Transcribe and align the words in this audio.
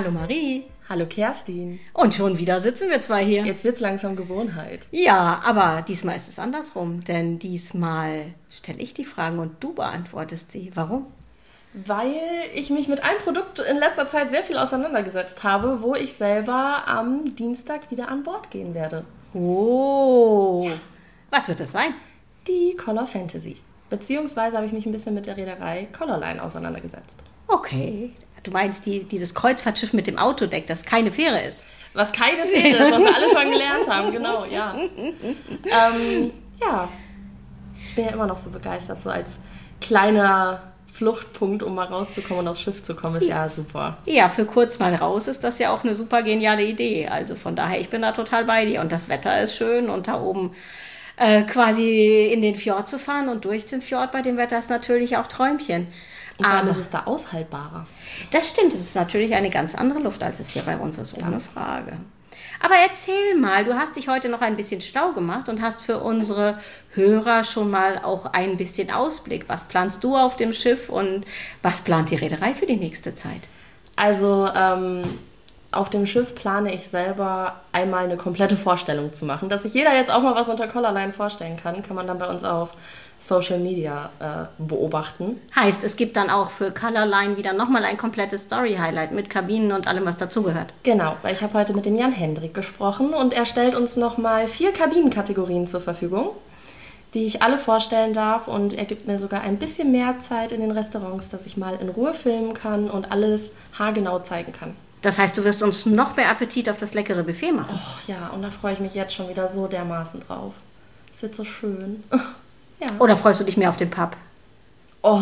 Hallo 0.00 0.12
Marie. 0.12 0.64
Hallo 0.88 1.04
Kerstin. 1.04 1.78
Und 1.92 2.14
schon 2.14 2.38
wieder 2.38 2.58
sitzen 2.60 2.88
wir 2.88 3.02
zwei 3.02 3.22
hier. 3.22 3.44
Jetzt 3.44 3.64
wird's 3.64 3.80
langsam 3.80 4.16
Gewohnheit. 4.16 4.86
Ja, 4.92 5.42
aber 5.44 5.82
diesmal 5.82 6.16
ist 6.16 6.30
es 6.30 6.38
andersrum, 6.38 7.04
denn 7.04 7.38
diesmal 7.38 8.32
stelle 8.48 8.78
ich 8.78 8.94
die 8.94 9.04
Fragen 9.04 9.38
und 9.40 9.62
du 9.62 9.74
beantwortest 9.74 10.52
sie. 10.52 10.70
Warum? 10.74 11.04
Weil 11.74 12.16
ich 12.54 12.70
mich 12.70 12.88
mit 12.88 13.04
einem 13.04 13.18
Produkt 13.18 13.58
in 13.58 13.76
letzter 13.76 14.08
Zeit 14.08 14.30
sehr 14.30 14.42
viel 14.42 14.56
auseinandergesetzt 14.56 15.44
habe, 15.44 15.82
wo 15.82 15.94
ich 15.94 16.14
selber 16.14 16.84
am 16.86 17.36
Dienstag 17.36 17.90
wieder 17.90 18.08
an 18.08 18.22
Bord 18.22 18.50
gehen 18.50 18.72
werde. 18.72 19.04
Oh. 19.34 20.64
Ja. 20.64 20.72
Was 21.28 21.46
wird 21.46 21.60
das 21.60 21.72
sein? 21.72 21.92
Die 22.48 22.74
Color 22.74 23.06
Fantasy. 23.06 23.58
Beziehungsweise 23.90 24.56
habe 24.56 24.64
ich 24.64 24.72
mich 24.72 24.86
ein 24.86 24.92
bisschen 24.92 25.14
mit 25.14 25.26
der 25.26 25.36
Reederei 25.36 25.88
Colorline 25.92 26.42
auseinandergesetzt. 26.42 27.18
Okay. 27.48 28.12
Du 28.42 28.50
meinst 28.50 28.86
die, 28.86 29.04
dieses 29.04 29.34
Kreuzfahrtschiff 29.34 29.92
mit 29.92 30.06
dem 30.06 30.18
Autodeck, 30.18 30.66
das 30.66 30.84
keine 30.84 31.12
Fähre 31.12 31.42
ist? 31.42 31.64
Was 31.92 32.12
keine 32.12 32.46
Fähre 32.46 32.84
ist, 32.84 32.92
was 32.92 33.02
wir 33.02 33.14
alle 33.14 33.28
schon 33.30 33.50
gelernt 33.50 33.88
haben, 33.88 34.12
genau, 34.12 34.44
ja. 34.44 34.74
ähm, 34.74 36.30
ja. 36.60 36.88
Ich 37.82 37.94
bin 37.94 38.04
ja 38.04 38.12
immer 38.12 38.26
noch 38.26 38.36
so 38.36 38.50
begeistert, 38.50 39.02
so 39.02 39.10
als 39.10 39.40
kleiner 39.80 40.62
Fluchtpunkt, 40.92 41.62
um 41.62 41.74
mal 41.74 41.86
rauszukommen 41.86 42.40
und 42.40 42.48
aufs 42.48 42.60
Schiff 42.60 42.82
zu 42.82 42.94
kommen, 42.94 43.16
ist 43.16 43.28
ja 43.28 43.48
super. 43.48 43.96
Ja, 44.04 44.28
für 44.28 44.44
kurz 44.44 44.78
mal 44.78 44.94
raus 44.94 45.28
ist 45.28 45.42
das 45.44 45.58
ja 45.58 45.72
auch 45.72 45.82
eine 45.82 45.94
super 45.94 46.22
geniale 46.22 46.64
Idee. 46.64 47.08
Also 47.08 47.36
von 47.36 47.56
daher, 47.56 47.80
ich 47.80 47.88
bin 47.88 48.02
da 48.02 48.12
total 48.12 48.44
bei 48.44 48.66
dir. 48.66 48.80
Und 48.80 48.92
das 48.92 49.08
Wetter 49.08 49.40
ist 49.40 49.56
schön 49.56 49.88
und 49.88 50.08
da 50.08 50.20
oben 50.20 50.52
äh, 51.20 51.42
quasi 51.42 52.30
in 52.32 52.40
den 52.40 52.56
Fjord 52.56 52.88
zu 52.88 52.98
fahren 52.98 53.28
und 53.28 53.44
durch 53.44 53.66
den 53.66 53.82
Fjord 53.82 54.10
bei 54.10 54.22
dem 54.22 54.38
Wetter 54.38 54.58
ist 54.58 54.70
natürlich 54.70 55.18
auch 55.18 55.26
Träumchen. 55.26 55.86
Und 56.38 56.46
vor 56.46 56.54
allem 56.54 56.68
ist 56.68 56.78
es 56.78 56.88
da 56.88 57.02
aushaltbarer. 57.04 57.86
Das 58.30 58.48
stimmt, 58.48 58.72
es 58.72 58.80
ist 58.80 58.96
natürlich 58.96 59.34
eine 59.34 59.50
ganz 59.50 59.74
andere 59.74 59.98
Luft, 59.98 60.22
als 60.22 60.40
es 60.40 60.48
hier 60.50 60.62
bei 60.62 60.78
uns 60.78 60.96
ist, 60.96 61.14
ohne 61.18 61.32
ja. 61.32 61.38
Frage. 61.38 61.98
Aber 62.62 62.74
erzähl 62.82 63.36
mal, 63.36 63.66
du 63.66 63.74
hast 63.74 63.96
dich 63.96 64.08
heute 64.08 64.30
noch 64.30 64.40
ein 64.40 64.56
bisschen 64.56 64.80
stau 64.80 65.12
gemacht 65.12 65.50
und 65.50 65.60
hast 65.60 65.82
für 65.82 65.98
unsere 65.98 66.58
Hörer 66.94 67.44
schon 67.44 67.70
mal 67.70 67.98
auch 67.98 68.24
ein 68.32 68.56
bisschen 68.56 68.90
Ausblick. 68.90 69.44
Was 69.48 69.64
planst 69.64 70.02
du 70.02 70.16
auf 70.16 70.36
dem 70.36 70.54
Schiff 70.54 70.88
und 70.88 71.26
was 71.60 71.82
plant 71.82 72.10
die 72.10 72.16
Reederei 72.16 72.54
für 72.54 72.66
die 72.66 72.76
nächste 72.76 73.14
Zeit? 73.14 73.48
Also 73.94 74.48
ähm, 74.56 75.02
auf 75.72 75.90
dem 75.90 76.06
Schiff 76.06 76.34
plane 76.34 76.74
ich 76.74 76.88
selber 76.88 77.60
einmal 77.72 78.04
eine 78.04 78.16
komplette 78.16 78.56
Vorstellung 78.56 79.12
zu 79.12 79.24
machen. 79.24 79.48
Dass 79.48 79.62
sich 79.62 79.74
jeder 79.74 79.94
jetzt 79.94 80.10
auch 80.10 80.22
mal 80.22 80.34
was 80.34 80.48
unter 80.48 80.66
Collarline 80.66 81.12
vorstellen 81.12 81.56
kann, 81.56 81.82
kann 81.82 81.96
man 81.96 82.06
dann 82.06 82.18
bei 82.18 82.28
uns 82.28 82.44
auf 82.44 82.74
Social 83.20 83.58
Media 83.58 84.10
äh, 84.18 84.46
beobachten. 84.58 85.40
Heißt, 85.54 85.84
es 85.84 85.96
gibt 85.96 86.16
dann 86.16 86.30
auch 86.30 86.50
für 86.50 86.72
Colorline 86.72 87.36
wieder 87.36 87.52
nochmal 87.52 87.84
ein 87.84 87.98
komplettes 87.98 88.44
Story-Highlight 88.44 89.12
mit 89.12 89.30
Kabinen 89.30 89.72
und 89.72 89.86
allem, 89.86 90.06
was 90.06 90.16
dazugehört. 90.16 90.72
Genau, 90.82 91.16
weil 91.22 91.34
ich 91.34 91.42
habe 91.42 91.54
heute 91.54 91.74
mit 91.74 91.84
dem 91.84 91.96
Jan 91.96 92.12
Hendrik 92.12 92.54
gesprochen 92.54 93.12
und 93.12 93.34
er 93.34 93.44
stellt 93.44 93.76
uns 93.76 93.96
nochmal 93.96 94.48
vier 94.48 94.72
Kabinenkategorien 94.72 95.66
zur 95.66 95.82
Verfügung, 95.82 96.30
die 97.12 97.26
ich 97.26 97.42
alle 97.42 97.58
vorstellen 97.58 98.14
darf 98.14 98.48
und 98.48 98.76
er 98.76 98.86
gibt 98.86 99.06
mir 99.06 99.18
sogar 99.18 99.42
ein 99.42 99.58
bisschen 99.58 99.92
mehr 99.92 100.18
Zeit 100.20 100.50
in 100.50 100.60
den 100.60 100.70
Restaurants, 100.70 101.28
dass 101.28 101.44
ich 101.44 101.58
mal 101.58 101.76
in 101.80 101.90
Ruhe 101.90 102.14
filmen 102.14 102.54
kann 102.54 102.90
und 102.90 103.12
alles 103.12 103.52
haargenau 103.78 104.20
zeigen 104.20 104.52
kann. 104.52 104.74
Das 105.02 105.18
heißt, 105.18 105.36
du 105.36 105.44
wirst 105.44 105.62
uns 105.62 105.86
noch 105.86 106.16
mehr 106.16 106.30
Appetit 106.30 106.68
auf 106.68 106.76
das 106.76 106.94
leckere 106.94 107.22
Buffet 107.22 107.52
machen. 107.52 107.74
Oh 107.74 108.10
ja, 108.10 108.28
und 108.28 108.42
da 108.42 108.50
freue 108.50 108.74
ich 108.74 108.80
mich 108.80 108.94
jetzt 108.94 109.14
schon 109.14 109.28
wieder 109.28 109.48
so 109.48 109.66
dermaßen 109.66 110.20
drauf. 110.20 110.52
Es 111.12 111.22
wird 111.22 111.34
so 111.34 111.44
schön. 111.44 112.04
Ja. 112.82 112.86
Oder 112.98 113.14
freust 113.14 113.42
du 113.42 113.44
dich 113.44 113.58
mehr 113.58 113.68
auf 113.68 113.76
den 113.76 113.90
Pub? 113.90 114.16
Oh, 115.02 115.20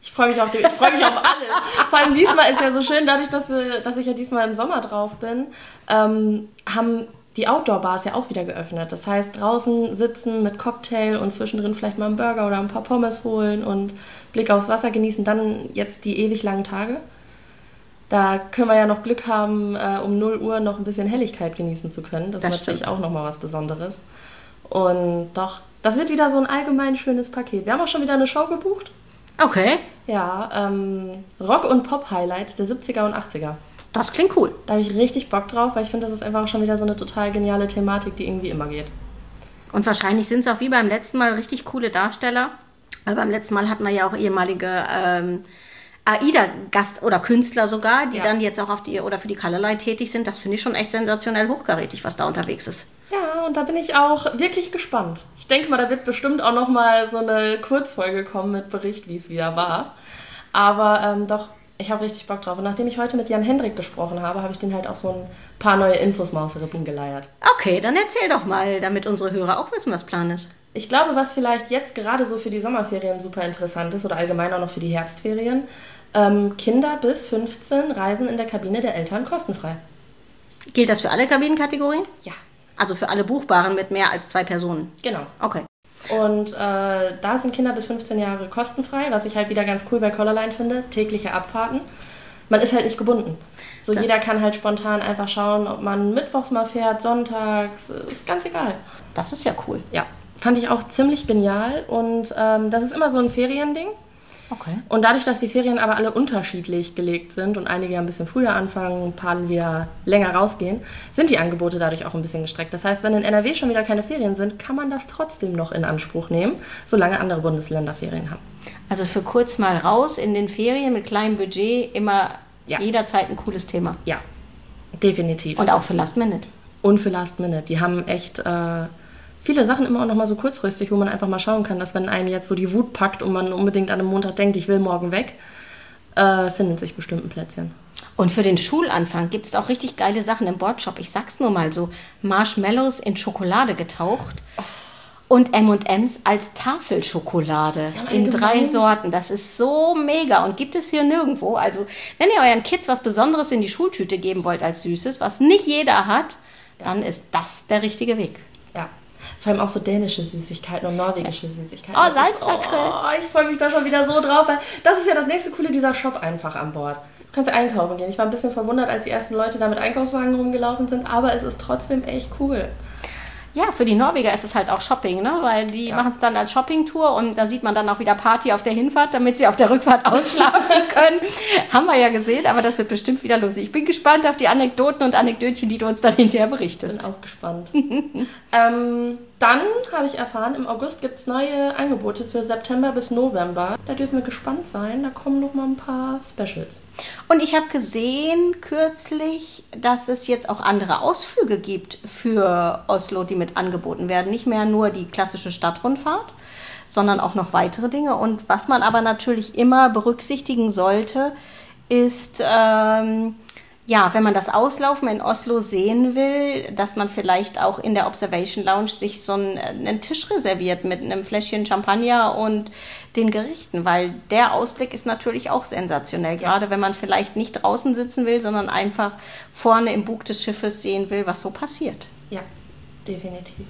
ich 0.00 0.10
freue 0.10 0.30
mich 0.30 0.40
auf 0.40 0.50
den, 0.50 0.62
ich 0.62 0.72
freue 0.72 0.92
mich 0.92 1.04
auf 1.04 1.16
alles. 1.16 1.48
Vor 1.90 1.98
allem 1.98 2.14
diesmal 2.14 2.50
ist 2.50 2.62
ja 2.62 2.72
so 2.72 2.80
schön, 2.80 3.06
dadurch, 3.06 3.28
dass 3.28 3.50
wir, 3.50 3.80
dass 3.80 3.98
ich 3.98 4.06
ja 4.06 4.14
diesmal 4.14 4.48
im 4.48 4.54
Sommer 4.54 4.80
drauf 4.80 5.16
bin, 5.16 5.48
ähm, 5.88 6.48
haben 6.66 7.06
die 7.36 7.48
Outdoor-Bars 7.48 8.04
ja 8.04 8.14
auch 8.14 8.30
wieder 8.30 8.44
geöffnet. 8.44 8.92
Das 8.92 9.06
heißt, 9.06 9.40
draußen 9.40 9.96
sitzen 9.96 10.42
mit 10.42 10.58
Cocktail 10.58 11.16
und 11.16 11.32
zwischendrin 11.32 11.74
vielleicht 11.74 11.98
mal 11.98 12.06
einen 12.06 12.16
Burger 12.16 12.46
oder 12.46 12.58
ein 12.58 12.68
paar 12.68 12.82
Pommes 12.82 13.24
holen 13.24 13.64
und 13.64 13.92
Blick 14.32 14.50
aufs 14.50 14.68
Wasser 14.68 14.90
genießen. 14.90 15.24
Dann 15.24 15.70
jetzt 15.74 16.04
die 16.04 16.18
ewig 16.20 16.42
langen 16.42 16.64
Tage. 16.64 17.00
Da 18.08 18.38
können 18.38 18.68
wir 18.68 18.76
ja 18.76 18.86
noch 18.86 19.02
Glück 19.02 19.26
haben, 19.26 19.76
äh, 19.76 19.98
um 20.02 20.18
0 20.18 20.38
Uhr 20.38 20.60
noch 20.60 20.78
ein 20.78 20.84
bisschen 20.84 21.06
Helligkeit 21.06 21.56
genießen 21.56 21.90
zu 21.90 22.02
können. 22.02 22.32
Das, 22.32 22.42
das 22.42 22.54
ist 22.54 22.60
natürlich 22.60 22.80
stimmt. 22.80 22.96
auch 22.96 23.00
nochmal 23.00 23.24
was 23.24 23.38
Besonderes. 23.38 24.02
Und 24.68 25.30
doch, 25.34 25.60
das 25.82 25.96
wird 25.96 26.10
wieder 26.10 26.30
so 26.30 26.38
ein 26.38 26.46
allgemein 26.46 26.96
schönes 26.96 27.30
Paket. 27.30 27.66
Wir 27.66 27.72
haben 27.72 27.80
auch 27.80 27.88
schon 27.88 28.02
wieder 28.02 28.14
eine 28.14 28.26
Show 28.26 28.46
gebucht. 28.46 28.90
Okay. 29.42 29.78
Ja, 30.06 30.50
ähm, 30.54 31.24
Rock- 31.40 31.64
und 31.64 31.82
Pop-Highlights 31.82 32.56
der 32.56 32.66
70er 32.66 33.04
und 33.06 33.14
80er. 33.14 33.54
Das 33.92 34.12
klingt 34.12 34.36
cool. 34.36 34.54
Da 34.66 34.74
habe 34.74 34.82
ich 34.82 34.94
richtig 34.94 35.28
Bock 35.28 35.48
drauf, 35.48 35.76
weil 35.76 35.82
ich 35.82 35.90
finde, 35.90 36.06
das 36.06 36.14
ist 36.14 36.22
einfach 36.22 36.42
auch 36.42 36.48
schon 36.48 36.62
wieder 36.62 36.76
so 36.76 36.84
eine 36.84 36.96
total 36.96 37.32
geniale 37.32 37.68
Thematik, 37.68 38.16
die 38.16 38.26
irgendwie 38.26 38.50
immer 38.50 38.66
geht. 38.66 38.86
Und 39.72 39.86
wahrscheinlich 39.86 40.28
sind 40.28 40.40
es 40.40 40.48
auch 40.48 40.60
wie 40.60 40.68
beim 40.68 40.88
letzten 40.88 41.18
Mal 41.18 41.32
richtig 41.34 41.64
coole 41.64 41.90
Darsteller. 41.90 42.50
Weil 43.04 43.16
beim 43.16 43.30
letzten 43.30 43.54
Mal 43.54 43.68
hatten 43.68 43.84
wir 43.84 43.92
ja 43.92 44.06
auch 44.06 44.16
ehemalige 44.16 44.84
ähm, 44.90 45.40
AIDA-Gast 46.04 47.02
oder 47.02 47.18
Künstler 47.18 47.66
sogar, 47.66 48.06
die 48.06 48.18
ja. 48.18 48.24
dann 48.24 48.40
jetzt 48.40 48.60
auch 48.60 48.68
auf 48.68 48.82
die 48.82 49.00
oder 49.00 49.18
für 49.18 49.28
die 49.28 49.36
Colorline 49.36 49.78
tätig 49.78 50.10
sind. 50.10 50.26
Das 50.26 50.38
finde 50.38 50.56
ich 50.56 50.62
schon 50.62 50.74
echt 50.74 50.90
sensationell 50.90 51.48
hochkarätig, 51.48 52.04
was 52.04 52.16
da 52.16 52.26
unterwegs 52.26 52.66
ist. 52.66 52.86
Ja, 53.10 53.46
und 53.46 53.56
da 53.56 53.62
bin 53.62 53.76
ich 53.76 53.94
auch 53.96 54.38
wirklich 54.38 54.72
gespannt. 54.72 55.20
Ich 55.36 55.46
denke 55.46 55.70
mal, 55.70 55.78
da 55.78 55.88
wird 55.88 56.04
bestimmt 56.04 56.42
auch 56.42 56.52
noch 56.52 56.68
mal 56.68 57.10
so 57.10 57.18
eine 57.18 57.58
Kurzfolge 57.58 58.24
kommen 58.24 58.52
mit 58.52 58.68
Bericht, 58.68 59.08
wie 59.08 59.16
es 59.16 59.28
wieder 59.28 59.56
war. 59.56 59.94
Aber 60.52 61.00
ähm, 61.02 61.26
doch, 61.26 61.48
ich 61.78 61.90
habe 61.90 62.04
richtig 62.04 62.26
Bock 62.26 62.42
drauf. 62.42 62.58
Und 62.58 62.64
nachdem 62.64 62.86
ich 62.86 62.98
heute 62.98 63.16
mit 63.16 63.28
Jan 63.28 63.42
Hendrik 63.42 63.74
gesprochen 63.76 64.20
habe, 64.20 64.42
habe 64.42 64.52
ich 64.52 64.58
den 64.58 64.74
halt 64.74 64.86
auch 64.86 64.96
so 64.96 65.10
ein 65.10 65.26
paar 65.58 65.76
neue 65.76 65.94
Infos 65.94 66.32
mal 66.32 66.44
aus 66.44 66.52
der 66.54 66.62
Rippen 66.62 66.84
geleiert. 66.84 67.28
Okay, 67.56 67.80
dann 67.80 67.96
erzähl 67.96 68.28
doch 68.28 68.44
mal, 68.44 68.80
damit 68.80 69.06
unsere 69.06 69.30
Hörer 69.32 69.58
auch 69.58 69.72
wissen, 69.72 69.92
was 69.92 70.04
Plan 70.04 70.30
ist. 70.30 70.50
Ich 70.76 70.88
glaube, 70.88 71.14
was 71.14 71.32
vielleicht 71.32 71.70
jetzt 71.70 71.94
gerade 71.94 72.26
so 72.26 72.36
für 72.36 72.50
die 72.50 72.60
Sommerferien 72.60 73.20
super 73.20 73.42
interessant 73.42 73.94
ist 73.94 74.04
oder 74.04 74.16
allgemein 74.16 74.52
auch 74.52 74.58
noch 74.58 74.70
für 74.70 74.80
die 74.80 74.88
Herbstferien, 74.88 75.64
ähm, 76.14 76.56
Kinder 76.56 76.98
bis 77.00 77.26
15 77.26 77.90
reisen 77.90 78.28
in 78.28 78.36
der 78.36 78.46
Kabine 78.46 78.80
der 78.80 78.94
Eltern 78.94 79.24
kostenfrei. 79.24 79.76
Gilt 80.72 80.88
das 80.88 81.00
für 81.00 81.10
alle 81.10 81.26
Kabinenkategorien? 81.26 82.02
Ja. 82.22 82.32
Also 82.76 82.94
für 82.94 83.08
alle 83.08 83.24
Buchbaren 83.24 83.74
mit 83.74 83.90
mehr 83.90 84.10
als 84.10 84.28
zwei 84.28 84.44
Personen? 84.44 84.92
Genau. 85.02 85.26
Okay. 85.40 85.62
Und 86.10 86.52
äh, 86.52 86.56
da 87.20 87.38
sind 87.38 87.54
Kinder 87.54 87.72
bis 87.72 87.86
15 87.86 88.18
Jahre 88.18 88.48
kostenfrei, 88.48 89.06
was 89.10 89.24
ich 89.24 89.36
halt 89.36 89.48
wieder 89.48 89.64
ganz 89.64 89.84
cool 89.90 90.00
bei 90.00 90.10
Collarline 90.10 90.52
finde. 90.52 90.84
Tägliche 90.90 91.32
Abfahrten. 91.32 91.80
Man 92.48 92.60
ist 92.60 92.74
halt 92.74 92.84
nicht 92.84 92.98
gebunden. 92.98 93.38
So 93.82 93.94
das 93.94 94.02
jeder 94.02 94.18
kann 94.18 94.42
halt 94.42 94.54
spontan 94.54 95.00
einfach 95.00 95.28
schauen, 95.28 95.66
ob 95.66 95.80
man 95.80 96.12
mittwochs 96.12 96.50
mal 96.50 96.66
fährt, 96.66 97.00
sonntags, 97.00 97.90
ist 97.90 98.26
ganz 98.26 98.44
egal. 98.44 98.74
Das 99.14 99.32
ist 99.32 99.44
ja 99.44 99.54
cool. 99.66 99.82
Ja, 99.92 100.04
fand 100.36 100.58
ich 100.58 100.68
auch 100.68 100.88
ziemlich 100.88 101.26
genial 101.26 101.84
und 101.88 102.34
ähm, 102.36 102.70
das 102.70 102.84
ist 102.84 102.92
immer 102.92 103.10
so 103.10 103.18
ein 103.18 103.30
Feriending. 103.30 103.88
Okay. 104.50 104.76
Und 104.88 105.02
dadurch, 105.02 105.24
dass 105.24 105.40
die 105.40 105.48
Ferien 105.48 105.78
aber 105.78 105.96
alle 105.96 106.12
unterschiedlich 106.12 106.94
gelegt 106.94 107.32
sind 107.32 107.56
und 107.56 107.66
einige 107.66 107.98
ein 107.98 108.06
bisschen 108.06 108.26
früher 108.26 108.54
anfangen, 108.54 109.08
ein 109.08 109.12
paar 109.12 109.48
wieder 109.48 109.88
länger 110.04 110.34
rausgehen, 110.34 110.80
sind 111.12 111.30
die 111.30 111.38
Angebote 111.38 111.78
dadurch 111.78 112.04
auch 112.04 112.14
ein 112.14 112.22
bisschen 112.22 112.42
gestreckt. 112.42 112.74
Das 112.74 112.84
heißt, 112.84 113.02
wenn 113.02 113.14
in 113.14 113.24
NRW 113.24 113.54
schon 113.54 113.70
wieder 113.70 113.82
keine 113.82 114.02
Ferien 114.02 114.36
sind, 114.36 114.58
kann 114.58 114.76
man 114.76 114.90
das 114.90 115.06
trotzdem 115.06 115.52
noch 115.52 115.72
in 115.72 115.84
Anspruch 115.84 116.30
nehmen, 116.30 116.56
solange 116.84 117.20
andere 117.20 117.40
Bundesländer 117.40 117.94
Ferien 117.94 118.30
haben. 118.30 118.40
Also 118.88 119.04
für 119.04 119.22
kurz 119.22 119.58
mal 119.58 119.76
raus 119.76 120.18
in 120.18 120.34
den 120.34 120.48
Ferien 120.48 120.92
mit 120.92 121.04
kleinem 121.04 121.36
Budget 121.36 121.94
immer 121.94 122.30
ja. 122.66 122.80
jederzeit 122.80 123.30
ein 123.30 123.36
cooles 123.36 123.66
Thema. 123.66 123.96
Ja, 124.04 124.20
definitiv. 125.02 125.58
Und 125.58 125.70
auch 125.70 125.82
für 125.82 125.94
Last 125.94 126.16
Minute. 126.16 126.48
Und 126.82 126.98
für 126.98 127.08
Last 127.10 127.40
Minute. 127.40 127.62
Die 127.62 127.80
haben 127.80 128.06
echt. 128.06 128.40
Äh, 128.40 128.86
viele 129.44 129.64
Sachen 129.66 129.84
immer 129.84 130.02
auch 130.02 130.06
noch 130.06 130.14
mal 130.14 130.26
so 130.26 130.36
kurzfristig, 130.36 130.90
wo 130.90 130.96
man 130.96 131.08
einfach 131.08 131.28
mal 131.28 131.38
schauen 131.38 131.62
kann, 131.62 131.78
dass 131.78 131.94
wenn 131.94 132.08
einem 132.08 132.28
jetzt 132.28 132.48
so 132.48 132.54
die 132.54 132.72
Wut 132.72 132.94
packt 132.94 133.22
und 133.22 133.32
man 133.32 133.52
unbedingt 133.52 133.90
an 133.90 134.00
einem 134.00 134.08
Montag 134.08 134.36
denkt, 134.36 134.56
ich 134.56 134.68
will 134.68 134.78
morgen 134.78 135.12
weg, 135.12 135.34
äh, 136.16 136.50
findet 136.50 136.80
sich 136.80 136.96
bestimmt 136.96 137.24
ein 137.24 137.28
Plätzchen. 137.28 137.72
Und 138.16 138.30
für 138.30 138.42
den 138.42 138.56
Schulanfang 138.56 139.28
gibt 139.28 139.46
es 139.46 139.54
auch 139.54 139.68
richtig 139.68 139.96
geile 139.96 140.22
Sachen 140.22 140.46
im 140.46 140.56
Boardshop. 140.56 140.98
Ich 140.98 141.10
sag's 141.10 141.40
nur 141.40 141.50
mal 141.50 141.72
so: 141.72 141.90
Marshmallows 142.22 143.00
in 143.00 143.16
Schokolade 143.16 143.74
getaucht. 143.74 144.36
Und 145.26 145.54
M&M's 145.54 146.20
als 146.24 146.52
Tafelschokolade 146.52 147.92
in 148.12 148.30
drei 148.30 148.66
Sorten. 148.66 149.10
Das 149.10 149.30
ist 149.30 149.56
so 149.56 149.94
mega 149.94 150.44
und 150.44 150.56
gibt 150.56 150.76
es 150.76 150.90
hier 150.90 151.02
nirgendwo. 151.02 151.56
Also, 151.56 151.86
wenn 152.18 152.28
ihr 152.28 152.46
euren 152.46 152.62
Kids 152.62 152.88
was 152.88 153.02
Besonderes 153.02 153.50
in 153.50 153.62
die 153.62 153.70
Schultüte 153.70 154.18
geben 154.18 154.44
wollt 154.44 154.62
als 154.62 154.82
Süßes, 154.82 155.20
was 155.20 155.40
nicht 155.40 155.66
jeder 155.66 156.06
hat, 156.06 156.36
dann 156.78 157.02
ist 157.02 157.24
das 157.32 157.66
der 157.66 157.82
richtige 157.82 158.16
Weg. 158.16 158.38
Vor 159.40 159.52
allem 159.52 159.60
auch 159.60 159.68
so 159.68 159.80
dänische 159.80 160.22
Süßigkeiten 160.22 160.88
und 160.88 160.96
norwegische 160.96 161.48
Süßigkeiten. 161.48 161.94
Oh, 161.94 162.12
Salzlakritz. 162.12 162.72
Oh, 162.72 163.18
ich 163.18 163.26
freue 163.26 163.46
mich 163.46 163.58
da 163.58 163.70
schon 163.70 163.84
wieder 163.84 164.06
so 164.06 164.20
drauf, 164.20 164.48
weil 164.48 164.58
das 164.82 164.98
ist 164.98 165.08
ja 165.08 165.14
das 165.14 165.26
nächste 165.26 165.50
Coole 165.50 165.70
dieser 165.70 165.92
Shop 165.92 166.16
einfach 166.22 166.56
an 166.56 166.72
Bord. 166.72 166.96
Du 167.18 167.26
kannst 167.32 167.50
ja 167.50 167.56
einkaufen 167.56 167.96
gehen. 167.96 168.08
Ich 168.08 168.16
war 168.16 168.24
ein 168.24 168.30
bisschen 168.30 168.52
verwundert, 168.52 168.88
als 168.88 169.04
die 169.04 169.10
ersten 169.10 169.34
Leute 169.34 169.58
da 169.58 169.68
mit 169.68 169.78
Einkaufswagen 169.78 170.34
rumgelaufen 170.34 170.88
sind, 170.88 171.12
aber 171.12 171.34
es 171.34 171.42
ist 171.42 171.60
trotzdem 171.60 172.04
echt 172.04 172.30
cool. 172.38 172.68
Ja, 173.54 173.70
für 173.72 173.84
die 173.84 173.94
Norweger 173.94 174.34
ist 174.34 174.42
es 174.42 174.54
halt 174.56 174.68
auch 174.68 174.80
Shopping, 174.80 175.22
ne? 175.22 175.38
Weil 175.40 175.68
die 175.68 175.86
Ja. 175.88 175.96
machen 175.96 176.10
es 176.10 176.18
dann 176.18 176.36
als 176.36 176.50
Shoppingtour 176.50 177.14
und 177.14 177.38
da 177.38 177.46
sieht 177.46 177.62
man 177.62 177.74
dann 177.74 177.88
auch 177.88 178.00
wieder 178.00 178.14
Party 178.16 178.50
auf 178.52 178.62
der 178.64 178.72
Hinfahrt, 178.72 179.14
damit 179.14 179.38
sie 179.38 179.46
auf 179.46 179.54
der 179.56 179.70
Rückfahrt 179.70 180.04
ausschlafen 180.12 180.82
können. 180.88 181.20
Haben 181.72 181.86
wir 181.86 181.96
ja 181.96 182.08
gesehen, 182.08 182.46
aber 182.46 182.62
das 182.62 182.78
wird 182.78 182.88
bestimmt 182.88 183.22
wieder 183.22 183.38
lustig. 183.38 183.64
Ich 183.64 183.72
bin 183.72 183.84
gespannt 183.84 184.26
auf 184.26 184.36
die 184.36 184.48
Anekdoten 184.48 185.04
und 185.04 185.14
Anekdötchen, 185.14 185.68
die 185.68 185.78
du 185.78 185.86
uns 185.86 186.00
dann 186.00 186.14
hinterher 186.14 186.48
Bin 186.48 186.56
berichtest. 186.56 187.04
auch 187.04 187.20
gespannt. 187.20 187.68
ähm, 188.52 189.18
dann 189.44 189.60
habe 189.92 190.06
ich 190.06 190.16
erfahren, 190.16 190.54
im 190.54 190.66
August 190.66 191.02
gibt 191.02 191.16
es 191.16 191.26
neue 191.26 191.76
Angebote 191.76 192.24
für 192.24 192.42
September 192.42 192.92
bis 192.92 193.10
November. 193.10 193.76
Da 193.86 193.92
dürfen 193.92 194.16
wir 194.16 194.24
gespannt 194.24 194.66
sein. 194.66 195.02
Da 195.02 195.10
kommen 195.10 195.38
noch 195.38 195.52
mal 195.52 195.64
ein 195.64 195.76
paar 195.76 196.18
Specials. 196.26 196.80
Und 197.28 197.42
ich 197.42 197.54
habe 197.54 197.66
gesehen 197.68 198.62
kürzlich, 198.62 199.64
dass 199.78 200.08
es 200.08 200.28
jetzt 200.28 200.48
auch 200.48 200.62
andere 200.62 201.02
Ausflüge 201.02 201.58
gibt 201.58 201.98
für 202.06 202.84
Oslo, 202.86 203.24
die 203.24 203.36
mit 203.36 203.58
angeboten 203.58 204.08
werden. 204.08 204.30
Nicht 204.30 204.46
mehr 204.46 204.64
nur 204.64 204.88
die 204.88 205.04
klassische 205.04 205.52
Stadtrundfahrt, 205.52 206.32
sondern 206.86 207.20
auch 207.20 207.34
noch 207.34 207.52
weitere 207.52 207.90
Dinge. 207.90 208.16
Und 208.16 208.48
was 208.48 208.66
man 208.66 208.82
aber 208.82 209.02
natürlich 209.02 209.58
immer 209.58 209.90
berücksichtigen 209.90 210.70
sollte, 210.70 211.32
ist, 211.90 212.42
ähm, 212.42 213.34
ja, 213.86 214.14
wenn 214.14 214.22
man 214.22 214.32
das 214.32 214.48
Auslaufen 214.48 215.08
in 215.08 215.20
Oslo 215.20 215.60
sehen 215.60 216.14
will, 216.14 216.72
dass 216.72 216.96
man 216.96 217.10
vielleicht 217.10 217.60
auch 217.60 217.78
in 217.78 217.94
der 217.94 218.06
Observation 218.06 218.64
Lounge 218.64 218.88
sich 218.88 219.22
so 219.22 219.34
einen, 219.34 219.58
einen 219.58 220.00
Tisch 220.00 220.30
reserviert 220.30 220.84
mit 220.84 221.02
einem 221.02 221.22
Fläschchen 221.22 221.66
Champagner 221.66 222.38
und 222.38 222.70
den 223.16 223.30
Gerichten, 223.30 223.84
weil 223.84 224.14
der 224.30 224.54
Ausblick 224.54 224.94
ist 224.94 225.04
natürlich 225.04 225.50
auch 225.50 225.66
sensationell, 225.66 226.38
gerade 226.38 226.70
wenn 226.70 226.80
man 226.80 226.94
vielleicht 226.94 227.36
nicht 227.36 227.62
draußen 227.62 227.94
sitzen 227.94 228.24
will, 228.24 228.40
sondern 228.40 228.70
einfach 228.70 229.12
vorne 229.52 229.92
im 229.92 230.06
Bug 230.06 230.24
des 230.24 230.42
Schiffes 230.42 230.80
sehen 230.80 231.10
will, 231.10 231.26
was 231.26 231.42
so 231.42 231.50
passiert. 231.50 232.06
Ja, 232.30 232.40
definitiv. 233.06 233.66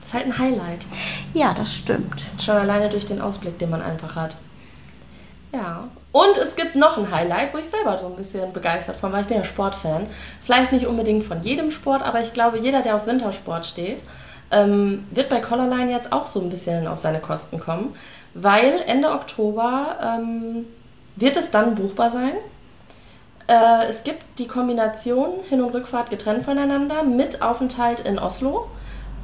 Das 0.00 0.08
ist 0.08 0.14
halt 0.14 0.26
ein 0.26 0.38
Highlight. 0.38 0.86
Ja, 1.34 1.52
das 1.52 1.74
stimmt. 1.74 2.22
Schon 2.42 2.56
alleine 2.56 2.88
durch 2.88 3.04
den 3.04 3.20
Ausblick, 3.20 3.58
den 3.58 3.68
man 3.68 3.82
einfach 3.82 4.16
hat. 4.16 4.36
Ja. 5.52 5.88
Und 6.18 6.36
es 6.36 6.56
gibt 6.56 6.74
noch 6.74 6.98
ein 6.98 7.12
Highlight, 7.12 7.54
wo 7.54 7.58
ich 7.58 7.68
selber 7.68 7.96
so 7.96 8.08
ein 8.08 8.16
bisschen 8.16 8.52
begeistert 8.52 8.96
von 8.96 9.12
war. 9.12 9.20
Ich 9.20 9.28
bin 9.28 9.36
ja 9.36 9.44
Sportfan. 9.44 10.04
Vielleicht 10.42 10.72
nicht 10.72 10.88
unbedingt 10.88 11.22
von 11.22 11.40
jedem 11.42 11.70
Sport, 11.70 12.02
aber 12.02 12.20
ich 12.20 12.32
glaube, 12.32 12.58
jeder, 12.58 12.82
der 12.82 12.96
auf 12.96 13.06
Wintersport 13.06 13.64
steht, 13.64 14.02
ähm, 14.50 15.06
wird 15.12 15.28
bei 15.28 15.38
Collarline 15.38 15.92
jetzt 15.92 16.12
auch 16.12 16.26
so 16.26 16.40
ein 16.40 16.50
bisschen 16.50 16.88
auf 16.88 16.98
seine 16.98 17.20
Kosten 17.20 17.60
kommen. 17.60 17.94
Weil 18.34 18.82
Ende 18.88 19.12
Oktober 19.12 19.96
ähm, 20.02 20.66
wird 21.14 21.36
es 21.36 21.52
dann 21.52 21.76
buchbar 21.76 22.10
sein. 22.10 22.32
Äh, 23.46 23.86
es 23.88 24.02
gibt 24.02 24.40
die 24.40 24.48
Kombination 24.48 25.34
Hin- 25.48 25.62
und 25.62 25.72
Rückfahrt 25.72 26.10
getrennt 26.10 26.42
voneinander 26.42 27.04
mit 27.04 27.42
Aufenthalt 27.42 28.00
in 28.00 28.18
Oslo 28.18 28.66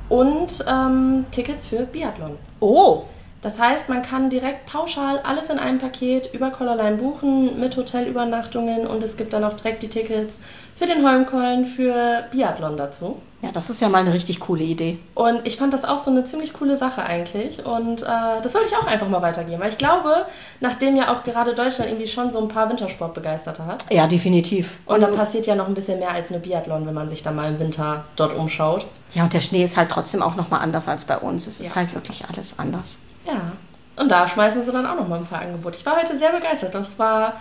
und 0.08 0.64
ähm, 0.70 1.25
Tickets 1.32 1.67
für 1.67 1.87
Biathlon. 1.87 2.38
Oh, 2.61 3.02
Das 3.44 3.61
heißt, 3.61 3.91
man 3.91 4.00
kann 4.00 4.31
direkt 4.31 4.64
pauschal 4.64 5.19
alles 5.19 5.50
in 5.50 5.58
einem 5.58 5.79
Paket 5.79 6.32
über 6.32 6.50
Collarline 6.50 6.96
buchen 6.96 7.61
mit 7.61 7.76
Hotelübernachtungen 7.76 8.87
und 8.87 9.02
es 9.02 9.19
gibt 9.19 9.35
dann 9.35 9.44
auch 9.44 9.52
direkt 9.52 9.82
die 9.82 9.88
Tickets 9.88 10.41
für 10.75 10.87
den 10.87 11.06
Holmkollen 11.06 11.67
für 11.67 12.25
Biathlon 12.31 12.79
dazu. 12.79 13.20
Ja, 13.44 13.52
das 13.52 13.69
ist 13.70 13.81
ja 13.81 13.88
mal 13.88 13.99
eine 13.99 14.12
richtig 14.14 14.41
coole 14.41 14.64
Idee. 14.64 14.99
Und 15.14 15.46
ich 15.46 15.56
fand 15.58 15.73
das 15.75 15.85
auch 15.85 15.99
so 15.99 16.11
eine 16.11 16.25
ziemlich 16.25 16.52
coole 16.55 16.76
Sache 16.76 17.02
eigentlich. 17.05 17.64
Und 17.64 18.02
äh, 18.02 18.06
das 18.43 18.55
wollte 18.55 18.69
ich 18.69 18.76
auch 18.76 18.87
einfach 18.87 19.08
mal 19.08 19.20
weitergeben. 19.23 19.61
Weil 19.61 19.69
ich 19.69 19.79
glaube, 19.79 20.26
nachdem 20.61 20.96
ja 20.96 21.12
auch 21.14 21.23
gerade 21.25 21.55
Deutschland 21.55 21.91
irgendwie 21.91 22.08
schon 22.08 22.32
so 22.32 22.41
ein 22.41 22.49
paar 22.49 22.69
Wintersportbegeisterte 22.70 23.67
hat. 23.67 23.85
Ja, 23.93 24.06
definitiv. 24.06 24.79
Und 24.87 25.00
da 25.02 25.08
passiert 25.08 25.46
ja 25.46 25.55
noch 25.55 25.69
ein 25.69 25.75
bisschen 25.75 25.99
mehr 25.99 26.11
als 26.11 26.31
nur 26.31 26.41
Biathlon, 26.41 26.87
wenn 26.87 26.94
man 26.94 27.11
sich 27.11 27.23
dann 27.23 27.37
mal 27.37 27.50
im 27.50 27.58
Winter 27.58 28.05
dort 28.17 28.35
umschaut. 28.37 28.87
Ja, 29.12 29.25
und 29.25 29.32
der 29.32 29.41
Schnee 29.43 29.62
ist 29.62 29.76
halt 29.76 29.90
trotzdem 29.90 30.23
auch 30.23 30.35
nochmal 30.37 30.61
anders 30.62 30.88
als 30.88 31.05
bei 31.05 31.19
uns. 31.19 31.47
Es 31.47 31.61
ist 31.61 31.70
Ja. 31.70 31.76
halt 31.76 31.94
wirklich 31.94 32.25
alles 32.29 32.58
anders. 32.58 32.99
Ja. 33.26 33.52
Und 33.97 34.08
da 34.08 34.26
schmeißen 34.26 34.64
sie 34.64 34.73
dann 34.73 34.87
auch 34.87 34.97
noch 34.97 35.06
mal 35.06 35.19
ein 35.19 35.26
paar 35.26 35.40
Angebote. 35.43 35.79
Ich 35.79 35.87
war 35.87 35.97
heute 35.97 36.17
sehr 36.17 36.32
begeistert. 36.32 36.75
Das 36.75 36.99
war 36.99 37.35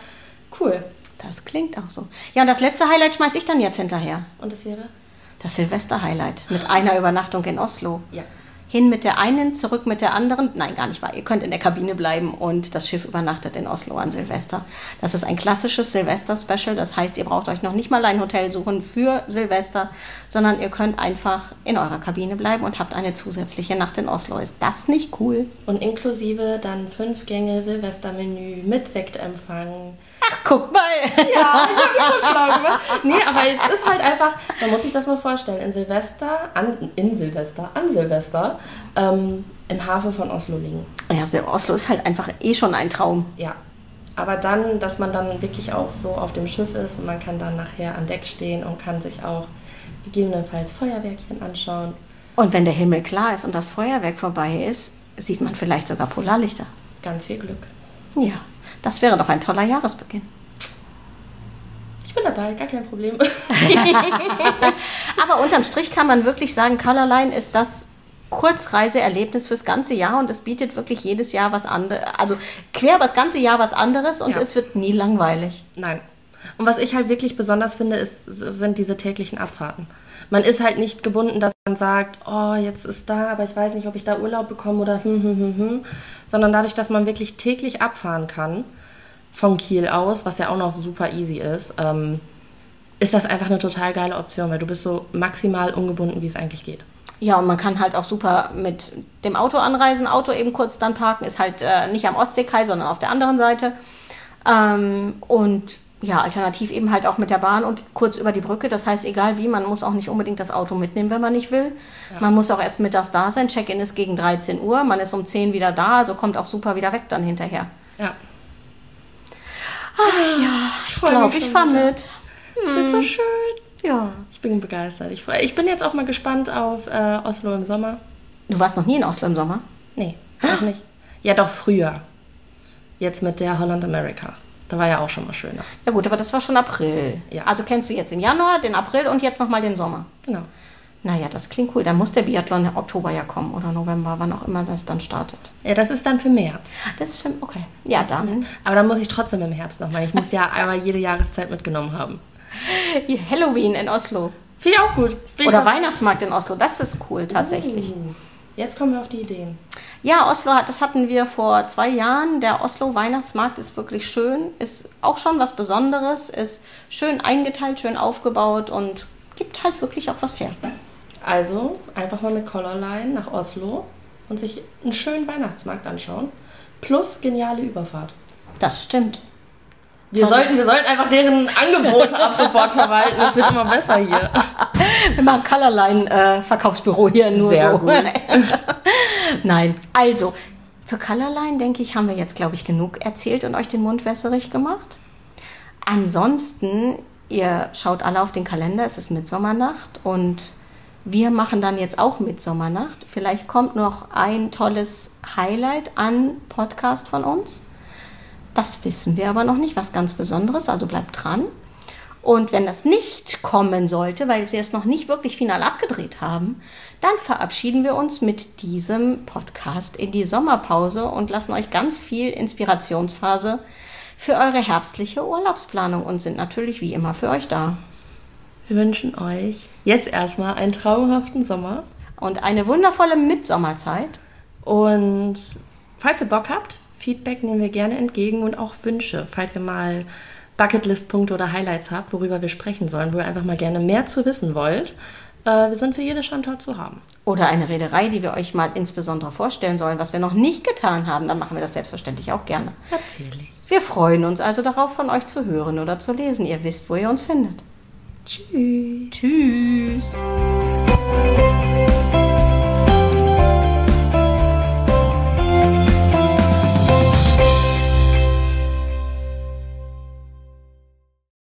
cool. 0.59 0.83
Das 1.25 1.45
klingt 1.45 1.77
auch 1.77 1.89
so. 1.89 2.07
Ja, 2.33 2.41
und 2.41 2.47
das 2.47 2.59
letzte 2.59 2.87
Highlight 2.89 3.15
schmeiß 3.15 3.33
ich 3.35 3.45
dann 3.45 3.61
jetzt 3.61 3.77
hinterher. 3.77 4.25
Und 4.39 4.51
das 4.51 4.65
wäre? 4.65 4.83
Das 5.43 5.57
Silvester-Highlight 5.57 6.45
mit 6.49 6.69
einer 6.69 6.97
Übernachtung 6.97 7.43
in 7.43 7.59
Oslo. 7.59 8.01
Ja. 8.11 8.23
Hin 8.69 8.89
mit 8.89 9.03
der 9.03 9.19
einen, 9.19 9.53
zurück 9.53 9.85
mit 9.85 10.01
der 10.01 10.15
anderen. 10.15 10.49
Nein, 10.55 10.75
gar 10.75 10.87
nicht 10.87 11.03
wahr. 11.03 11.13
Ihr 11.13 11.23
könnt 11.23 11.43
in 11.43 11.51
der 11.51 11.59
Kabine 11.59 11.93
bleiben 11.93 12.33
und 12.33 12.73
das 12.73 12.89
Schiff 12.89 13.05
übernachtet 13.05 13.55
in 13.55 13.67
Oslo 13.67 13.97
an 13.97 14.11
Silvester. 14.11 14.65
Das 14.99 15.13
ist 15.13 15.23
ein 15.23 15.35
klassisches 15.35 15.91
Silvester-Special. 15.91 16.75
Das 16.75 16.97
heißt, 16.97 17.19
ihr 17.19 17.25
braucht 17.25 17.49
euch 17.49 17.61
noch 17.61 17.73
nicht 17.73 17.91
mal 17.91 18.03
ein 18.03 18.19
Hotel 18.19 18.51
suchen 18.51 18.81
für 18.81 19.21
Silvester, 19.27 19.91
sondern 20.27 20.59
ihr 20.59 20.69
könnt 20.69 20.97
einfach 20.97 21.53
in 21.65 21.77
eurer 21.77 21.99
Kabine 21.99 22.35
bleiben 22.35 22.63
und 22.63 22.79
habt 22.79 22.95
eine 22.95 23.13
zusätzliche 23.13 23.75
Nacht 23.75 23.99
in 23.99 24.09
Oslo. 24.09 24.39
Ist 24.39 24.55
das 24.59 24.87
nicht 24.87 25.19
cool? 25.19 25.45
Und 25.67 25.79
inklusive 25.83 26.57
dann 26.59 26.87
fünf 26.87 27.27
Gänge 27.27 27.61
Silvestermenü 27.61 28.63
mit 28.63 28.87
Sektempfang. 28.87 29.93
Ach, 30.25 30.37
guck 30.43 30.71
mal. 30.71 30.81
Ja, 31.17 31.67
ich 31.69 31.77
habe 31.77 31.93
mich 31.93 32.03
schon 32.03 32.29
schlau 32.31 32.57
gemacht. 32.57 32.81
Nee, 33.03 33.23
aber 33.27 33.41
es 33.47 33.79
ist 33.79 33.87
halt 33.87 34.01
einfach, 34.01 34.35
man 34.61 34.69
muss 34.71 34.83
sich 34.83 34.93
das 34.93 35.07
mal 35.07 35.17
vorstellen, 35.17 35.61
in 35.61 35.73
Silvester, 35.73 36.49
an, 36.53 36.91
in 36.95 37.15
Silvester, 37.15 37.69
an 37.73 37.89
Silvester, 37.89 38.59
ähm, 38.95 39.45
im 39.67 39.85
Hafen 39.85 40.13
von 40.13 40.31
Oslo 40.31 40.57
liegen. 40.57 40.85
Ja, 41.11 41.25
so 41.25 41.39
Oslo 41.47 41.75
ist 41.75 41.89
halt 41.89 42.05
einfach 42.05 42.29
eh 42.41 42.53
schon 42.53 42.73
ein 42.73 42.89
Traum. 42.89 43.25
Ja. 43.37 43.53
Aber 44.15 44.37
dann, 44.37 44.79
dass 44.79 44.99
man 44.99 45.11
dann 45.11 45.41
wirklich 45.41 45.73
auch 45.73 45.91
so 45.91 46.09
auf 46.09 46.33
dem 46.33 46.47
Schiff 46.47 46.75
ist 46.75 46.99
und 46.99 47.07
man 47.07 47.19
kann 47.19 47.39
dann 47.39 47.55
nachher 47.55 47.95
an 47.97 48.05
Deck 48.05 48.25
stehen 48.25 48.63
und 48.63 48.77
kann 48.77 49.01
sich 49.01 49.23
auch 49.23 49.47
gegebenenfalls 50.03 50.71
Feuerwerkchen 50.71 51.41
anschauen. 51.41 51.93
Und 52.35 52.53
wenn 52.53 52.65
der 52.65 52.73
Himmel 52.73 53.01
klar 53.01 53.33
ist 53.33 53.43
und 53.43 53.55
das 53.55 53.67
Feuerwerk 53.67 54.17
vorbei 54.17 54.65
ist, 54.69 54.93
sieht 55.17 55.41
man 55.41 55.55
vielleicht 55.55 55.87
sogar 55.87 56.07
Polarlichter. 56.07 56.65
Ganz 57.01 57.25
viel 57.25 57.37
Glück. 57.37 57.67
Ja, 58.15 58.41
das 58.83 59.01
wäre 59.01 59.17
doch 59.17 59.29
ein 59.29 59.41
toller 59.41 59.63
Jahresbeginn. 59.63 60.21
Ich 62.05 62.13
bin 62.13 62.23
dabei, 62.25 62.53
gar 62.53 62.67
kein 62.67 62.85
Problem. 62.87 63.17
Aber 65.23 65.41
unterm 65.41 65.63
Strich 65.63 65.89
kann 65.91 66.05
man 66.05 66.25
wirklich 66.25 66.53
sagen, 66.53 66.77
Colorline 66.77 67.33
ist 67.35 67.55
das 67.55 67.87
Kurzreiseerlebnis 68.29 69.47
fürs 69.47 69.65
ganze 69.65 69.95
Jahr 69.95 70.19
und 70.19 70.29
es 70.29 70.41
bietet 70.41 70.75
wirklich 70.75 71.03
jedes 71.03 71.31
Jahr 71.31 71.51
was 71.51 71.65
anderes, 71.65 72.03
also 72.17 72.37
quer 72.73 72.95
über 72.97 73.05
das 73.05 73.13
ganze 73.15 73.37
Jahr 73.39 73.57
was 73.59 73.73
anderes 73.73 74.21
und 74.21 74.35
Ja. 74.35 74.41
es 74.41 74.53
wird 74.55 74.75
nie 74.75 74.91
langweilig. 74.91 75.63
Nein. 75.75 76.01
Und 76.57 76.65
was 76.65 76.77
ich 76.77 76.95
halt 76.95 77.09
wirklich 77.09 77.37
besonders 77.37 77.75
finde, 77.75 77.95
ist, 77.97 78.25
sind 78.25 78.77
diese 78.77 78.97
täglichen 78.97 79.37
Abfahrten. 79.37 79.87
Man 80.29 80.43
ist 80.43 80.63
halt 80.63 80.77
nicht 80.77 81.03
gebunden, 81.03 81.39
dass 81.39 81.53
man 81.67 81.75
sagt, 81.75 82.19
oh, 82.25 82.55
jetzt 82.55 82.85
ist 82.85 83.09
da, 83.09 83.29
aber 83.29 83.43
ich 83.43 83.55
weiß 83.55 83.73
nicht, 83.73 83.87
ob 83.87 83.95
ich 83.95 84.03
da 84.03 84.17
Urlaub 84.17 84.47
bekomme 84.47 84.79
oder 84.79 85.03
hm, 85.03 85.21
hm, 85.23 85.37
hm, 85.37 85.57
hm. 85.57 85.85
Sondern 86.27 86.51
dadurch, 86.51 86.73
dass 86.73 86.89
man 86.89 87.05
wirklich 87.05 87.35
täglich 87.35 87.81
abfahren 87.81 88.27
kann, 88.27 88.63
von 89.33 89.57
Kiel 89.57 89.87
aus, 89.87 90.25
was 90.25 90.37
ja 90.37 90.49
auch 90.49 90.57
noch 90.57 90.73
super 90.73 91.11
easy 91.11 91.39
ist, 91.39 91.73
ähm, 91.79 92.19
ist 92.99 93.13
das 93.13 93.25
einfach 93.25 93.47
eine 93.47 93.59
total 93.59 93.91
geile 93.91 94.15
Option, 94.15 94.49
weil 94.49 94.59
du 94.59 94.67
bist 94.67 94.83
so 94.83 95.05
maximal 95.11 95.73
ungebunden, 95.73 96.21
wie 96.21 96.27
es 96.27 96.35
eigentlich 96.35 96.63
geht. 96.63 96.85
Ja, 97.19 97.37
und 97.37 97.47
man 97.47 97.57
kann 97.57 97.79
halt 97.79 97.95
auch 97.95 98.03
super 98.03 98.51
mit 98.53 98.91
dem 99.23 99.35
Auto 99.35 99.57
anreisen, 99.57 100.07
Auto 100.07 100.31
eben 100.31 100.53
kurz 100.53 100.77
dann 100.77 100.93
parken, 100.93 101.25
ist 101.25 101.39
halt 101.39 101.61
äh, 101.61 101.91
nicht 101.91 102.07
am 102.07 102.15
Ostseekai, 102.15 102.65
sondern 102.65 102.87
auf 102.87 102.99
der 102.99 103.09
anderen 103.09 103.37
Seite. 103.37 103.73
Ähm, 104.45 105.15
und 105.27 105.79
ja, 106.03 106.21
alternativ 106.21 106.69
eben 106.71 106.91
halt 106.91 107.05
auch 107.07 107.17
mit 107.17 107.29
der 107.29 107.37
Bahn 107.37 107.63
und 107.63 107.81
kurz 107.93 108.17
über 108.17 108.31
die 108.33 108.41
Brücke. 108.41 108.67
Das 108.67 108.85
heißt, 108.85 109.05
egal 109.05 109.37
wie, 109.37 109.47
man 109.47 109.63
muss 109.65 109.83
auch 109.83 109.93
nicht 109.93 110.09
unbedingt 110.09 110.39
das 110.39 110.51
Auto 110.51 110.75
mitnehmen, 110.75 111.09
wenn 111.09 111.21
man 111.21 111.31
nicht 111.33 111.49
will. 111.49 111.71
Man 112.19 112.35
muss 112.35 112.51
auch 112.51 112.61
erst 112.61 112.81
mittags 112.81 113.09
da 113.11 113.31
sein. 113.31 113.47
Check-in 113.47 113.79
ist 113.79 113.95
gegen 113.95 114.15
13 114.17 114.59
Uhr. 114.61 114.83
Man 114.83 114.99
ist 114.99 115.13
um 115.13 115.25
10 115.25 115.53
wieder 115.53 115.71
da, 115.71 115.99
also 115.99 116.15
kommt 116.15 116.35
auch 116.37 116.45
super 116.45 116.75
wieder 116.75 116.91
weg 116.91 117.03
dann 117.07 117.23
hinterher. 117.23 117.67
Ja. 117.97 118.13
Ich 120.87 120.95
freu 120.95 121.09
glaube, 121.09 121.27
mich 121.27 121.37
ich 121.45 121.49
fahre 121.49 121.69
wieder. 121.69 121.85
mit. 121.85 122.07
Das 122.65 122.75
wird 122.75 122.91
so 122.91 123.01
schön. 123.01 123.23
Ja. 123.83 124.11
Ich 124.31 124.41
bin 124.41 124.59
begeistert. 124.59 125.11
Ich, 125.11 125.23
freu- 125.23 125.39
ich 125.41 125.55
bin 125.55 125.67
jetzt 125.67 125.83
auch 125.83 125.93
mal 125.93 126.05
gespannt 126.05 126.49
auf 126.49 126.87
äh, 126.87 127.19
Oslo 127.23 127.53
im 127.53 127.63
Sommer. 127.63 127.97
Du 128.49 128.59
warst 128.59 128.75
noch 128.77 128.85
nie 128.85 128.95
in 128.97 129.03
Oslo 129.03 129.27
im 129.27 129.35
Sommer? 129.35 129.59
Nee, 129.95 130.15
noch 130.41 130.61
nicht. 130.61 130.83
Ja, 131.21 131.33
doch 131.33 131.47
früher. 131.47 132.01
Jetzt 132.99 133.23
mit 133.23 133.39
der 133.39 133.59
Holland 133.59 133.83
America. 133.85 134.33
Da 134.73 134.79
war 134.79 134.87
ja 134.87 134.99
auch 135.01 135.09
schon 135.09 135.27
mal 135.27 135.33
schöner. 135.33 135.63
Ja 135.85 135.91
gut, 135.91 136.07
aber 136.07 136.17
das 136.17 136.33
war 136.33 136.41
schon 136.41 136.57
April. 136.57 137.21
Ja. 137.29 137.43
Also 137.43 137.61
kennst 137.61 137.91
du 137.91 137.93
jetzt 137.93 138.11
im 138.11 138.19
Januar, 138.19 138.59
den 138.59 138.73
April 138.73 139.05
und 139.05 139.21
jetzt 139.21 139.39
nochmal 139.39 139.61
den 139.61 139.75
Sommer. 139.75 140.07
Genau. 140.25 140.41
Naja, 141.03 141.27
das 141.29 141.47
klingt 141.47 141.75
cool. 141.75 141.83
Dann 141.83 141.95
muss 141.95 142.11
der 142.11 142.23
Biathlon 142.23 142.65
im 142.65 142.75
Oktober 142.75 143.11
ja 143.11 143.21
kommen 143.21 143.53
oder 143.53 143.71
November, 143.71 144.15
wann 144.17 144.33
auch 144.33 144.47
immer 144.47 144.63
das 144.63 144.83
dann 144.83 144.99
startet. 144.99 145.37
Ja, 145.63 145.75
das 145.75 145.91
ist 145.91 146.03
dann 146.07 146.17
für 146.17 146.29
März. 146.29 146.77
Das 146.97 147.09
ist 147.09 147.21
schon 147.21 147.33
okay. 147.41 147.63
Ja, 147.83 148.03
dann. 148.09 148.47
Aber 148.63 148.73
dann 148.73 148.87
muss 148.87 148.97
ich 148.97 149.07
trotzdem 149.07 149.43
im 149.43 149.51
Herbst 149.51 149.79
nochmal. 149.79 150.05
Ich 150.05 150.15
muss 150.15 150.31
ja 150.31 150.49
einmal 150.53 150.77
jede 150.77 150.97
Jahreszeit 150.97 151.51
mitgenommen 151.51 151.91
haben. 151.91 152.19
Halloween 153.29 153.75
in 153.75 153.89
Oslo. 153.89 154.31
Finde 154.57 154.79
ich 154.79 154.83
auch 154.83 154.95
gut. 154.95 155.15
Ich 155.37 155.45
Oder 155.45 155.63
Weihnachtsmarkt 155.63 156.23
in 156.23 156.33
Oslo. 156.33 156.55
Das 156.55 156.79
ist 156.79 156.97
cool, 157.11 157.27
tatsächlich. 157.27 157.91
Uh, 157.91 158.15
Jetzt 158.55 158.79
kommen 158.79 158.93
wir 158.93 159.01
auf 159.01 159.09
die 159.09 159.21
Ideen. 159.21 159.59
Ja, 160.03 160.29
Oslo, 160.29 160.51
hat- 160.53 160.67
das 160.67 160.81
hatten 160.81 161.07
wir 161.07 161.25
vor 161.25 161.67
zwei 161.67 161.87
Jahren. 161.87 162.41
Der 162.41 162.61
Oslo 162.63 162.93
Weihnachtsmarkt 162.93 163.57
ist 163.57 163.77
wirklich 163.77 164.05
schön, 164.05 164.51
ist 164.59 164.89
auch 165.01 165.17
schon 165.17 165.39
was 165.39 165.55
Besonderes, 165.55 166.29
ist 166.29 166.65
schön 166.89 167.21
eingeteilt, 167.21 167.79
schön 167.79 167.95
aufgebaut 167.97 168.69
und 168.69 169.07
gibt 169.37 169.63
halt 169.63 169.81
wirklich 169.81 170.09
auch 170.11 170.15
was 170.19 170.39
her. 170.39 170.51
Also 171.25 171.79
einfach 171.95 172.21
mal 172.21 172.33
mit 172.33 172.45
Collarline 172.45 173.13
nach 173.13 173.31
Oslo 173.31 173.85
und 174.27 174.39
sich 174.39 174.61
einen 174.83 174.93
schönen 174.93 175.25
Weihnachtsmarkt 175.27 175.87
anschauen. 175.87 176.31
Plus 176.81 177.21
geniale 177.21 177.61
Überfahrt. 177.61 178.13
Das 178.59 178.83
stimmt. 178.83 179.21
Wir 180.11 180.27
sollten, 180.27 180.57
wir 180.57 180.65
sollten 180.65 180.85
einfach 180.85 181.09
deren 181.09 181.49
Angebote 181.57 182.15
ab 182.21 182.35
sofort 182.37 182.71
verwalten. 182.73 183.19
Es 183.21 183.35
wird 183.35 183.49
immer 183.49 183.65
besser 183.65 183.95
hier. 183.95 184.29
Wir 185.15 185.23
machen 185.23 185.43
Colorline-Verkaufsbüro 185.43 187.09
hier 187.09 187.31
nur 187.31 187.49
Sehr 187.49 187.71
so. 187.71 187.79
gut. 187.79 187.91
Nein, 189.43 189.75
also 189.93 190.33
für 190.85 190.97
Colorline, 190.97 191.57
denke 191.57 191.81
ich, 191.81 191.95
haben 191.95 192.07
wir 192.07 192.15
jetzt, 192.15 192.35
glaube 192.35 192.55
ich, 192.55 192.65
genug 192.65 193.03
erzählt 193.03 193.43
und 193.43 193.55
euch 193.55 193.67
den 193.67 193.81
Mund 193.81 194.05
wässerig 194.05 194.51
gemacht. 194.51 194.97
Ansonsten, 195.85 196.99
ihr 197.29 197.69
schaut 197.73 198.03
alle 198.03 198.21
auf 198.21 198.31
den 198.31 198.43
Kalender, 198.43 198.85
es 198.85 198.97
ist 198.97 199.11
Mitsommernacht 199.11 199.99
und 200.03 200.51
wir 201.05 201.31
machen 201.31 201.61
dann 201.61 201.77
jetzt 201.77 201.99
auch 201.99 202.19
Mitsommernacht. 202.19 203.05
Vielleicht 203.07 203.47
kommt 203.47 203.75
noch 203.75 204.11
ein 204.11 204.51
tolles 204.51 205.11
Highlight 205.35 205.91
an 205.95 206.37
Podcast 206.49 207.07
von 207.09 207.23
uns. 207.23 207.61
Das 208.53 208.85
wissen 208.85 209.17
wir 209.17 209.29
aber 209.29 209.43
noch 209.43 209.57
nicht, 209.57 209.75
was 209.75 209.91
ganz 209.91 210.13
Besonderes, 210.13 210.69
also 210.69 210.85
bleibt 210.85 211.23
dran. 211.23 211.45
Und 212.23 212.53
wenn 212.53 212.65
das 212.65 212.85
nicht 212.85 213.43
kommen 213.43 213.87
sollte, 213.89 214.29
weil 214.29 214.49
wir 214.51 214.59
es 214.59 214.71
noch 214.71 214.85
nicht 214.85 215.09
wirklich 215.09 215.35
final 215.35 215.61
abgedreht 215.61 216.21
haben, 216.21 216.61
dann 217.01 217.17
verabschieden 217.17 217.83
wir 217.83 217.95
uns 217.95 218.21
mit 218.21 218.61
diesem 218.61 219.25
Podcast 219.25 219.97
in 219.97 220.11
die 220.11 220.23
Sommerpause 220.23 221.05
und 221.05 221.29
lassen 221.29 221.51
euch 221.51 221.69
ganz 221.69 221.99
viel 221.99 222.29
Inspirationsphase 222.29 223.59
für 224.17 224.33
eure 224.33 224.65
herbstliche 224.65 225.27
Urlaubsplanung 225.27 226.03
und 226.03 226.21
sind 226.21 226.37
natürlich 226.37 226.79
wie 226.79 226.93
immer 226.93 227.13
für 227.13 227.29
euch 227.29 227.49
da. 227.49 227.75
Wir 228.69 228.77
wünschen 228.77 229.15
euch 229.15 229.67
jetzt 229.83 230.07
erstmal 230.07 230.53
einen 230.53 230.71
traumhaften 230.71 231.43
Sommer. 231.43 231.83
Und 232.15 232.41
eine 232.41 232.67
wundervolle 232.67 233.17
Mitsommerzeit. 233.17 234.21
Und 234.63 235.35
falls 235.97 236.21
ihr 236.21 236.29
Bock 236.29 236.49
habt, 236.49 236.79
Feedback 236.97 237.43
nehmen 237.43 237.59
wir 237.59 237.67
gerne 237.67 237.97
entgegen 237.97 238.43
und 238.43 238.57
auch 238.57 238.75
Wünsche, 238.83 239.27
falls 239.29 239.55
ihr 239.55 239.61
mal 239.61 240.05
Bucketlist-Punkte 240.57 241.33
oder 241.33 241.51
Highlights 241.51 241.91
habt, 241.91 242.13
worüber 242.13 242.41
wir 242.41 242.49
sprechen 242.49 242.87
sollen, 242.87 243.13
wo 243.13 243.17
ihr 243.17 243.25
einfach 243.25 243.43
mal 243.43 243.57
gerne 243.57 243.79
mehr 243.79 244.05
zu 244.05 244.25
wissen 244.25 244.55
wollt. 244.55 244.93
Äh, 245.45 245.69
wir 245.69 245.75
sind 245.75 245.95
für 245.95 246.01
jede 246.01 246.23
Schandtat 246.23 246.61
zu 246.61 246.77
haben. 246.77 247.01
Oder 247.25 247.47
eine 247.47 247.69
Reederei, 247.69 248.09
die 248.09 248.21
wir 248.21 248.33
euch 248.33 248.53
mal 248.53 248.71
insbesondere 248.73 249.31
vorstellen 249.31 249.77
sollen, 249.77 249.99
was 249.99 250.13
wir 250.13 250.19
noch 250.19 250.33
nicht 250.33 250.65
getan 250.65 251.07
haben, 251.07 251.27
dann 251.27 251.39
machen 251.39 251.55
wir 251.55 251.61
das 251.61 251.73
selbstverständlich 251.73 252.31
auch 252.31 252.45
gerne. 252.45 252.71
Natürlich. 252.91 253.51
Wir 253.67 253.81
freuen 253.81 254.25
uns 254.25 254.41
also 254.41 254.61
darauf, 254.61 254.93
von 254.93 255.09
euch 255.09 255.25
zu 255.27 255.45
hören 255.45 255.79
oder 255.79 255.99
zu 255.99 256.13
lesen. 256.13 256.45
Ihr 256.45 256.63
wisst, 256.63 256.89
wo 256.89 256.95
ihr 256.95 257.09
uns 257.09 257.23
findet. 257.23 257.63
Tschüss. 258.25 259.09
Tschüss. 259.11 260.13